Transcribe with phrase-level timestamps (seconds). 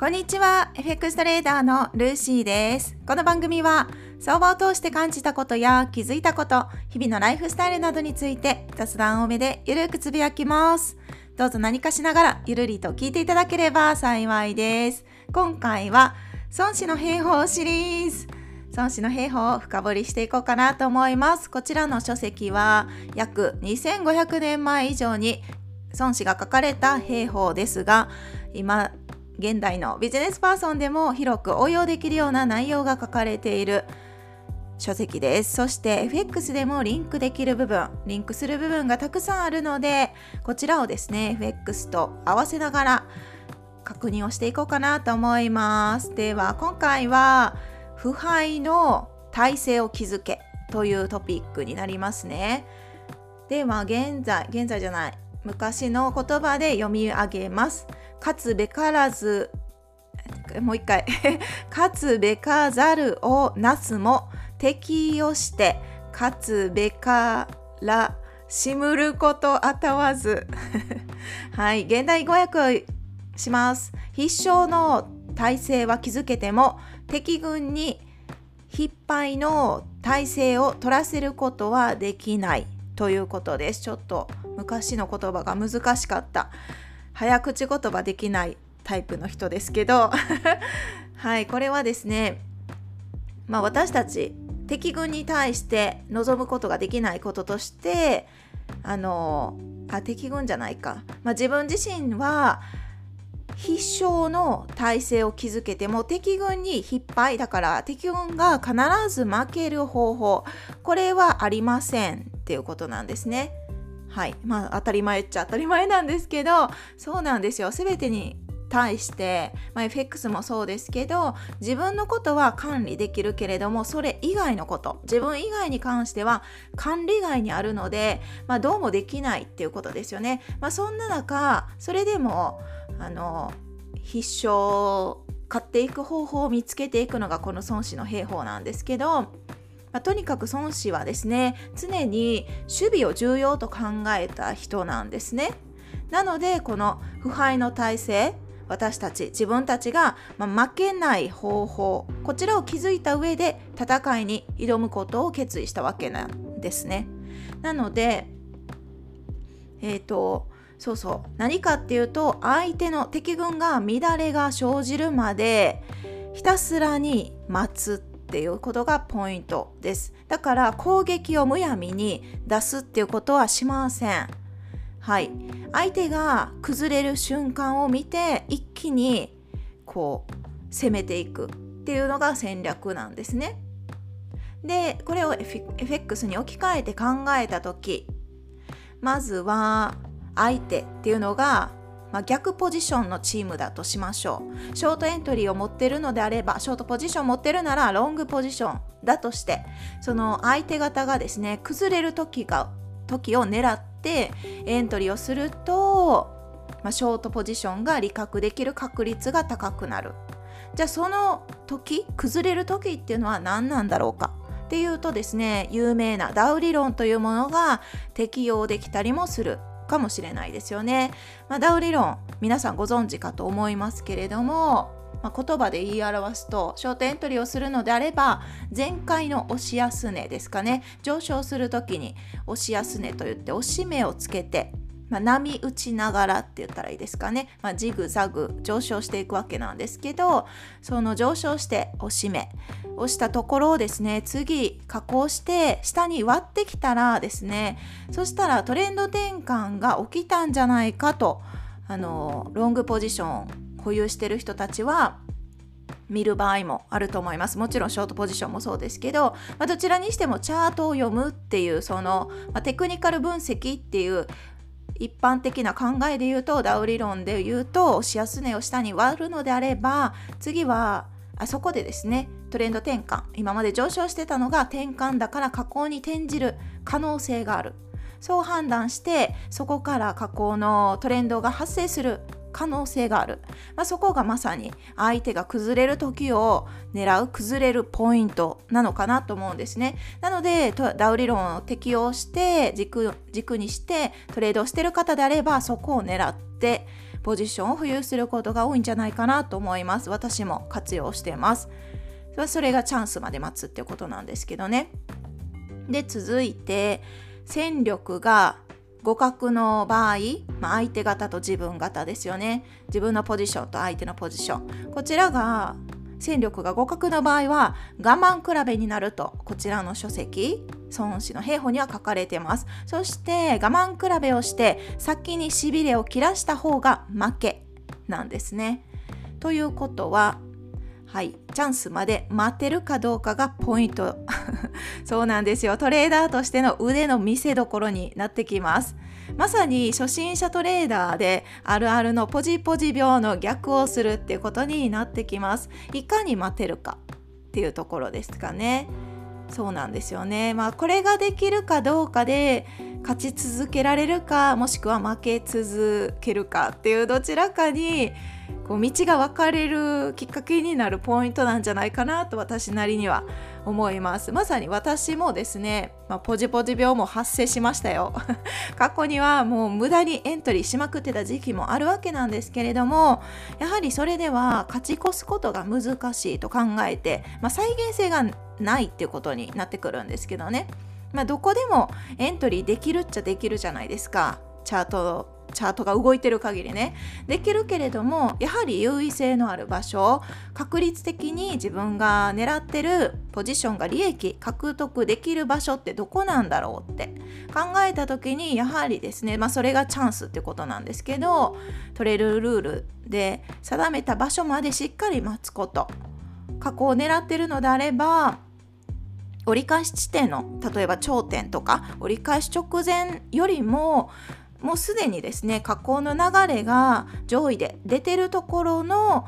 [0.00, 0.70] こんにちは。
[0.76, 2.96] FX トレーダーのルーシーです。
[3.06, 3.86] この番組は
[4.18, 10.96] 相場を通して感じたことや気づいたこと日々のライフスタイルなどについて雑談多めでゆるくつぶやきます。
[11.36, 15.04] どうぞ何かしながらゆるりと聞いていただければ幸いです。
[15.34, 16.14] 今回は
[16.56, 18.26] 孫子の兵法シリーズ。
[18.74, 21.50] 孫子の兵法を深掘りしていこうかなと思います。
[21.50, 25.42] こちらの書籍は約2500年前以上に
[25.98, 28.08] 孫子が書かれた兵法ですが
[28.54, 28.92] 今
[29.40, 33.84] 現代のビジネスパーソンでも広く応用できるような内容が書かれている
[34.78, 35.54] 書籍です。
[35.56, 43.04] そして FX でもリンクできる部分、リンクする部分がたくさんあるので、こちらをですね、FX と合わせながら
[43.84, 46.14] 確認をしていこうかなと思います。
[46.14, 47.56] では、今回は、
[47.96, 52.64] 腐敗の体制を築けというトピックになりますね。
[53.48, 57.86] では、現在、現在じゃない、昔の言葉で読み上げます。
[58.20, 59.50] かつべからず
[60.60, 61.04] もう一回。
[61.70, 65.80] かつべかざるをなすも敵をして
[66.12, 67.48] かつべか
[67.80, 68.16] ら
[68.48, 70.46] しむることあたわず。
[71.54, 71.84] はい。
[71.84, 72.86] 現代語訳
[73.36, 73.92] します。
[74.12, 78.00] 必勝の体制は築けても敵軍に
[78.68, 83.82] 必敗の体制を取らせることはできないということです。
[83.82, 86.50] ちょっと昔の言葉が難しかった。
[87.14, 90.10] 早口言葉できないタイプの人ですけど
[91.16, 92.40] はいこれはですね
[93.46, 94.34] まあ私たち
[94.66, 98.26] 敵軍に対して望むことができないこととして
[98.82, 102.62] あのあ敵軍じゃないか、まあ、自分自身は
[103.56, 108.74] 必勝の体制を築けても敵軍に必敗だから敵軍が必
[109.08, 110.44] ず負ける方法
[110.82, 113.52] これはありませんっていうことなんですね。
[114.10, 118.36] はいまあ当たり前っちゃ当たり前なんですけどそうなんですよ全てに
[118.70, 126.42] 対して、まあ、FX もそうですけど自分のことは管理できるけれどもそれ以外のこと自分以外に関しては
[126.76, 130.40] 管理外にあるので、まあ、どうもできないっていうことですよね。
[130.60, 132.60] まあ、そんな中それでも
[132.98, 133.52] あの
[134.02, 135.16] 必勝
[135.48, 139.32] 買っていく方法を見つけていくのがこの孫子の兵法なんですけど
[139.92, 143.78] まあ、とにかく孫子はですね常に守備を重要と考
[144.16, 145.52] えた人なんですね。
[146.10, 148.34] なのでこの腐敗の体制
[148.68, 157.06] 私たち自分たちが、ま、負けない方法こちらを築いた上で戦いに挑むことを決意したわけなんですね。
[157.62, 158.26] なので
[159.82, 165.82] えっ、ー、とそうそう何かっていうと相手の敵軍が乱れが生じるまで
[166.32, 170.14] ひたすらに待つっていうことがポイントです。
[170.28, 174.28] だから攻撃をむやみに出すっていうことはしません。
[175.00, 175.32] はい。
[175.72, 179.36] 相手が崩れる瞬間を見て一気に
[179.84, 181.48] こう攻めていくっ
[181.84, 183.58] ていうのが戦略なんですね。
[184.62, 188.06] でこれを FX に置き換えて考えた時
[189.00, 189.96] まずは
[190.36, 191.72] 相手っていうのが
[192.12, 194.76] まあ、逆ポジションのチームだとしましょう。
[194.76, 199.64] ショートエントリーを持ってるのであればショートポジション持ってるならロングポジションだとして
[200.00, 202.70] その相手方がですね崩れる時が
[203.06, 204.32] 時を狙って
[204.66, 206.30] エントリーをすると、
[206.82, 210.12] まあ、ショートポジションが利確できる確率が高くなる。
[210.74, 214.32] じゃあその時崩れる時っていうのは何なんだろうか？
[214.66, 217.80] っていうとですね有名なダウ理論というものが
[218.14, 219.58] 適用できたりもする。
[219.90, 221.10] かもしれないですよね。
[221.48, 224.92] まあ、ダウ理論皆さんご存知かと思いますけれども、
[225.22, 228.42] まあ、言葉で言い表すとショートエントリーをするのであれば
[228.74, 232.14] 前回の押し安値ですかね上昇する時に
[232.46, 234.72] 押し安値といって押し目をつけて
[235.10, 240.46] まあ、波打ちながらって言ったらいいですかね、まあ、ジグザグ上昇していくわけなんですけど
[240.80, 242.48] その上昇して押し目
[242.96, 247.78] 押したところをですね次加工して下に割ってきたらですね
[248.10, 251.42] そしたらトレンド転換が起きたんじゃないかと
[251.88, 255.18] あのロングポジション保有してる人たちは
[256.10, 257.56] 見る場合もあると思います。
[257.56, 264.26] もちろんショートポジションもそうですけど、まあ、どちらにしてもチャートを読むっていうその、まあ、テクニカル分析っていう
[265.00, 271.06] 一般的な考えで言うとダウ理論で言うと押し安値を下に割るのであれば次は
[271.36, 273.22] あそこでですねトレンド転換。
[273.34, 277.74] 今まで上昇してたのが転換だから下降に転じる可能性がある。
[278.20, 282.20] そう判断してそこから下降のトレンドが発生する。
[282.52, 283.40] 可能性がある、
[283.76, 289.96] まあ、そこがまさに相手が崩れる時を狙う崩れるポイントなのかなと思うんですね。
[290.20, 296.86] なのでダウ理論を適用して軸軸にしてトレードをしてる方であればそこを狙って
[297.22, 300.10] ポジションを浮遊することが多いんじゃないかなと思います。
[300.10, 301.68] 私も活用してます。
[302.46, 304.90] それがチャンスまで待つってことなんですけどね。
[305.88, 307.02] で続いて
[307.44, 308.56] 戦力が
[309.04, 310.18] 互角の場合、
[310.60, 312.64] まあ、相手方と自分方ですよね。
[312.88, 314.92] 自分のポジションと相手のポジション。
[314.92, 315.76] こちらが
[316.18, 320.62] 戦力が互角の場合は我慢比べになるとこちらの書籍
[320.98, 322.66] 孫子の兵法には書かれてます。
[322.86, 327.64] そして我慢比べをして先にしびれを切らした方が負け
[328.06, 328.84] なんですね。
[329.38, 330.38] ということは
[331.12, 334.16] はい、チャンスまで待てるかどうかがポイント。
[335.04, 335.76] そうなんですよ。
[335.76, 338.94] トレーダーとしての腕の見せ所になってきます。
[339.36, 345.68] まさに初心者トレーダーであるあるのポジポジ病の逆をするっていうことになってきます。
[345.92, 348.86] いかに待てるかっていうところですかね。
[349.48, 350.54] そうなんですよね。
[350.54, 352.68] まあこれができるかどうかで
[353.02, 358.12] 勝ち続けられるかもしくは負け続けるかっていうどちらかに
[358.66, 363.24] こう道が分かれるきっかけになるポイントなんじゃないかなと私なりには
[363.66, 364.32] 思います。
[364.32, 368.12] まさに私もですね、まあ、ポジポジ病も発生しましたよ。
[368.76, 373.22] 過去にはもう無駄にエントリーしまくってた時期もあるわけなんですけれども
[373.58, 378.24] やはりそれでは勝ち越すことが難しいと考えて、まあ、再現性が
[378.60, 380.66] ないっていうことになってくるんですけどね、
[381.12, 384.38] まあ、どこでもエントリーできるっちゃできるじゃないですか。
[384.64, 386.94] チャートチャートが動いてる限りね。
[387.26, 390.22] できるけれどもやはり優位性のある場所
[390.54, 397.14] 確率的に自分が狙ってるポジションが利益獲得できる場所ってどこなんだろうって
[397.52, 401.56] 考えた時にやはりですねまあそれがチャンスってことなんですけど
[401.94, 405.88] トレルルールで定めた場所までしっかり待つこと
[406.58, 408.38] 過去を狙ってるのであれば
[409.46, 414.10] 折り返し地点の例えば頂点とか折り返し直前よりも
[414.62, 419.26] もうすでにですね加工の流れが上位で出てるところの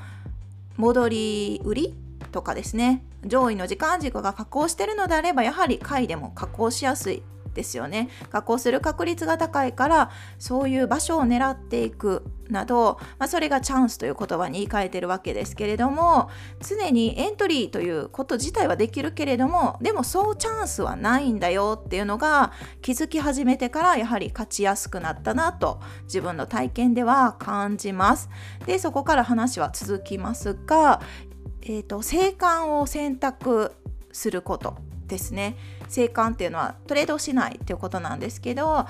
[0.76, 1.94] 戻り売り
[2.32, 7.22] とかですね上位の時間軸が加工してるのであればやはり買いでも加工しやすい
[7.54, 8.08] ですよね。
[8.30, 28.28] 加工する確率が高いからそういう場所を狙っていくなど、まあ、それがチャンスという言葉に言い換えてるわけですけれども常にエントリーということ自体はできるけれどもでもそうチャンスはないんだよっていうのが気づき始めてからやはり勝ちやすくなったなと自分の体験では感じます。
[28.66, 31.00] でそこから話は続きますが、
[31.62, 33.72] えーと、と生還を選択
[34.12, 34.91] すること。
[35.12, 35.56] ですね
[35.88, 38.86] 生還っていうのはトレードしないっていうことなんですけど、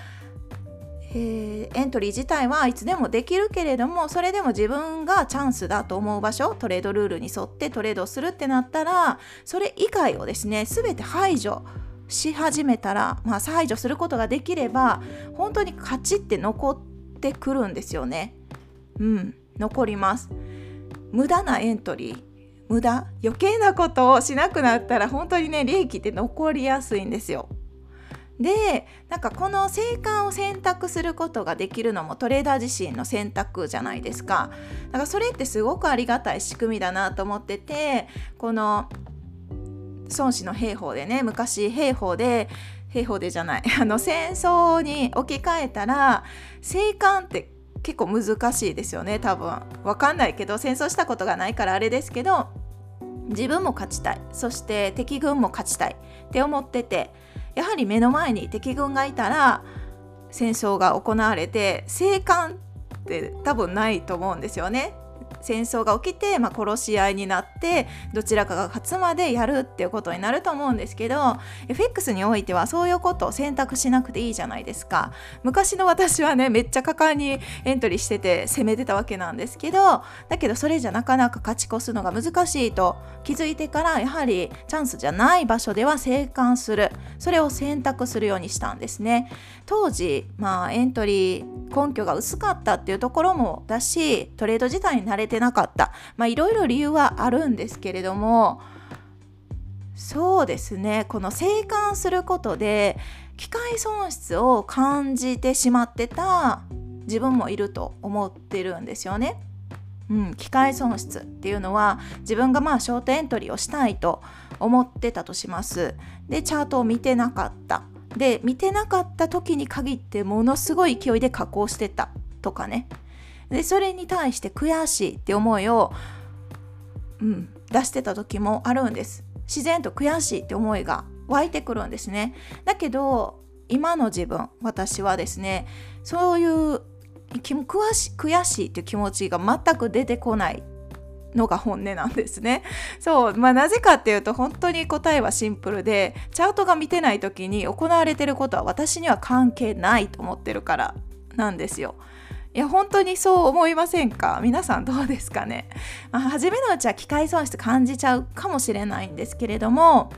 [1.15, 11.65] えー、エントリー自体はいつでもできるけれどもそれでも自分がチャンスだと思う場所トレードルールに沿ってトレードするってなったらそれ以外をですね全て排除
[12.09, 15.03] し始めたら、まあ、排除することができれば
[15.35, 18.35] 本当に勝ちって残ってくるんですよね。
[18.99, 20.31] うん残ります。
[21.11, 22.32] 無駄なエントリー
[22.73, 23.07] 無駄。
[23.23, 27.51] 余計なことをしなくなったら本当にね利益って残りやすいんですよ。
[28.41, 34.51] でなんかこの生還を選択することができるのもトレーダー自身の選択じゃないですか。
[34.87, 38.09] だからそれってすごくありがたい仕組みだなと思ってて
[38.39, 38.89] この
[40.17, 42.49] 孫子の兵法でね昔兵法で
[42.89, 46.25] 兵法でじゃない あの戦争に置き換えたら
[46.63, 49.61] 生還って結構難しいですよね多分。
[49.85, 52.62] わかんないけど戦争したことがないからあれですけど
[53.33, 55.97] 自分も勝ちたいそして敵軍も勝ちたい
[56.29, 57.11] って思ってて
[57.55, 59.63] やはり目の前に敵軍がいたら
[60.31, 64.95] 戦争が行われて生還って多分ないと思うんですよね。
[65.43, 71.37] 戦争が起きて、まあ、殺し合いになってどちらかが勝つまでやるっていうことになると思うんですけど
[71.69, 75.13] FX においてはそういうことを選択しなくていいじゃないですか。
[75.43, 86.91] 昔の私はねめっちゃ果敢にエントリーしてて攻めてたわけなんですけどだけどそれじゃなかなか勝ち越すのが難しいと気づいてからやはりチャンスじゃない場所では生還する。
[87.19, 89.31] それを選択するようにしたんですね。
[89.67, 98.61] 当時まあエントリー根拠が薄かったっていうところもだしトレード自体に慣れてなかったまあいろいろ理由はあるんですけれども
[99.95, 102.99] そうですねこの生還することで
[103.39, 106.61] 機械損失を感じてしまってた
[107.05, 109.41] 自分もいると思ってるんですよね。
[110.09, 114.23] うん、機械損失っていうのは自分がまあショートエントリーをしたいと
[114.61, 115.95] 思ってたとします。
[116.29, 117.83] でチャートを見てなかった
[118.17, 122.11] で見てなかった時に限ってものすごい勢いで加工してた
[122.43, 122.87] とかね
[123.53, 125.93] でそれに対して悔しいって思いを、
[127.21, 135.67] うん、出してた時もあるんです自然と悔しいって思いが湧いてくるんですねだけど今の自分私はですね
[136.03, 136.81] そういう
[137.41, 140.63] 悔し悔しいっていう気持ちが全く出てこない
[141.35, 142.63] のが本音なんですね。
[143.01, 150.95] そう、まあ、なぜかっていうと本当に答えはシンプルでチャートが見てない時に行われてることは私には関係ないと思ってるから
[151.37, 151.95] なんですよ。
[152.55, 154.41] いや本当にそう思いませんか？
[154.43, 155.69] 皆さんどうですかね、
[156.11, 160.13] まあ、初めのうちは機械損失感じちゃうかもしれないんですけれども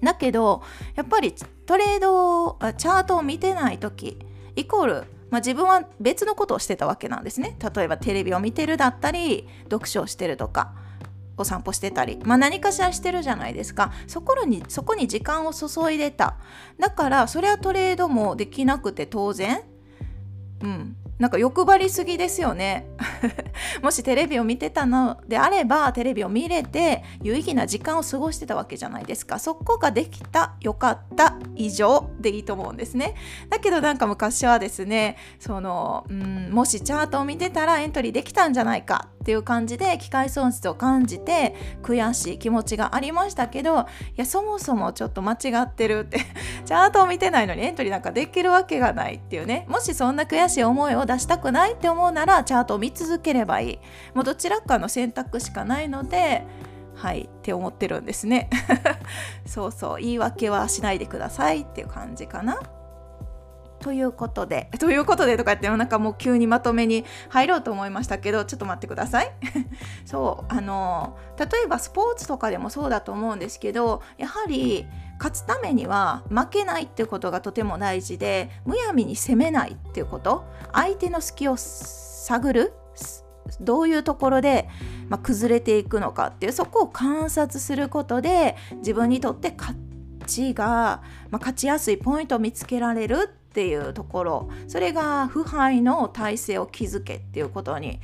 [0.00, 0.62] だけど
[0.94, 1.34] やっぱり
[1.66, 4.18] トレードチャートを見てない時
[4.56, 7.56] イコールまあ、自分は別のことをしてたわけなんですね。
[7.74, 10.74] 例えばテレビを見てるだったり読書をしてるとか
[11.38, 13.94] お散歩してたり、まあ、何かしらしてるじゃないですか。
[14.06, 16.36] そこにそこに時間を注いでた。
[16.78, 19.62] だからそれはトレードもできなくて当然。
[20.60, 20.96] うん。
[21.22, 22.84] なんか欲張りすぎですよね。
[23.80, 29.38] もしテレビを見てたのであればテレビを見れて有意義な時間を過ごしてたわけじゃないですか。
[29.38, 33.14] そこができたよかった以上でいいと思うんですね。
[33.50, 43.84] だけどなんか昔はですねそのうんもしチャートを見てたらエントリーできたんじゃないかっていう感じで機械損失を感じて悔しい気持ちがありましたけどい
[44.16, 46.18] やそもそもちょっと間違ってるって
[46.66, 49.64] チャートを見てないのにエントリーなんかできるわけがないっていうね。
[49.68, 53.78] もしそんな悔しい思いを出したくないって思うならチャートを見続ければいい。
[54.14, 56.44] もうどちらかの選択しかないので
[56.94, 58.48] はいって思ってるんですね。
[59.46, 60.00] そうそう。
[60.00, 62.60] 言い訳はしないでくださいっていう感じかな。
[63.80, 69.32] ということで、ということでとか言ってなんかもう急にまとめに入ろうと思いましたけど、ちょっと待ってください。
[70.06, 74.86] そう、あの、例えばスポーツとかでもそうだと思うんですけど、やはり
[75.22, 82.72] 勝つためには負けないってことがとても大事でむやみに攻めないっていうこと相手の隙を探る
[83.60, 84.68] どういうところで、
[85.08, 89.78] まあ、崩れていくのかっていうそこを観察することで自分にとって勝
[90.26, 98.00] ちが、まあ、勝ちやすいポイントを見つけられるっていうところそれが腐敗の体制を築けっていうことに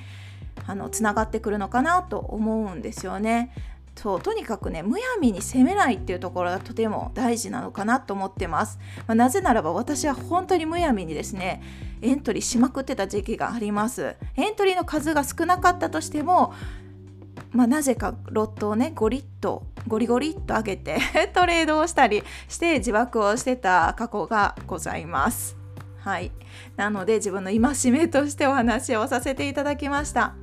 [0.68, 3.52] あのつながってくるのかなと思うんですよね。
[3.98, 8.78] そうとにかくねむやみに責めないっていうところがとても大事なのかなと思ってます、
[9.08, 11.60] まあ、なぜならば私は本当にむやみにですね
[12.00, 16.54] エントリーしまくってた時期がありますエントリーの数が少なかったとしても
[17.50, 20.98] まあ、なぜかロットをねゴリッとゴリゴリっと上げて
[21.34, 25.56] トレードをしたりして自爆をしてた過去がございます。
[26.00, 26.30] はい、
[26.76, 30.34] なので自分の戒めとしてお話をさせていただきました。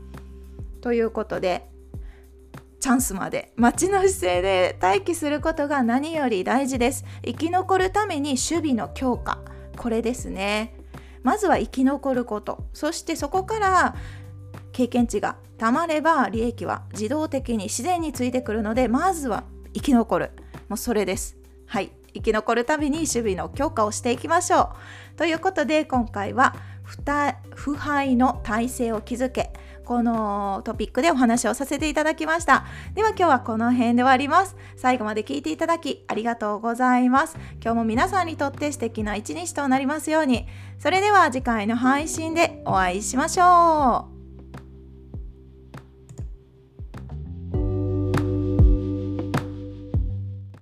[0.81, 1.69] ということで
[2.85, 3.51] チャンスまで。
[3.55, 7.03] 待ちの姿勢で待機することが何より大事です。
[7.25, 9.39] 生き残るために守備の強化。
[9.75, 10.75] これですね。
[11.23, 12.67] まずは生き残ること。
[12.73, 13.95] そしてそこから
[14.71, 20.31] 経験値がたまれば利益は自動的に自然についてくるのでまずは生き残る。
[20.69, 21.37] もうそれです。
[21.65, 21.89] はい。
[22.13, 24.75] 生き残るために守備の強化をしていきましょ
[25.15, 25.17] う。
[25.17, 26.55] ということで今回は
[27.55, 29.53] 腐敗の体制を築け。
[29.85, 32.65] このトピックでお話をさせていただきました。
[32.93, 34.57] では今日はこの辺で終わります。
[34.75, 37.37] 最後まで聞いていただきありがとうございます。
[37.63, 40.45] 今日も皆さんにとって素敵な一日となりますように。
[40.79, 44.14] それでは次回の配信でお会いしましょう。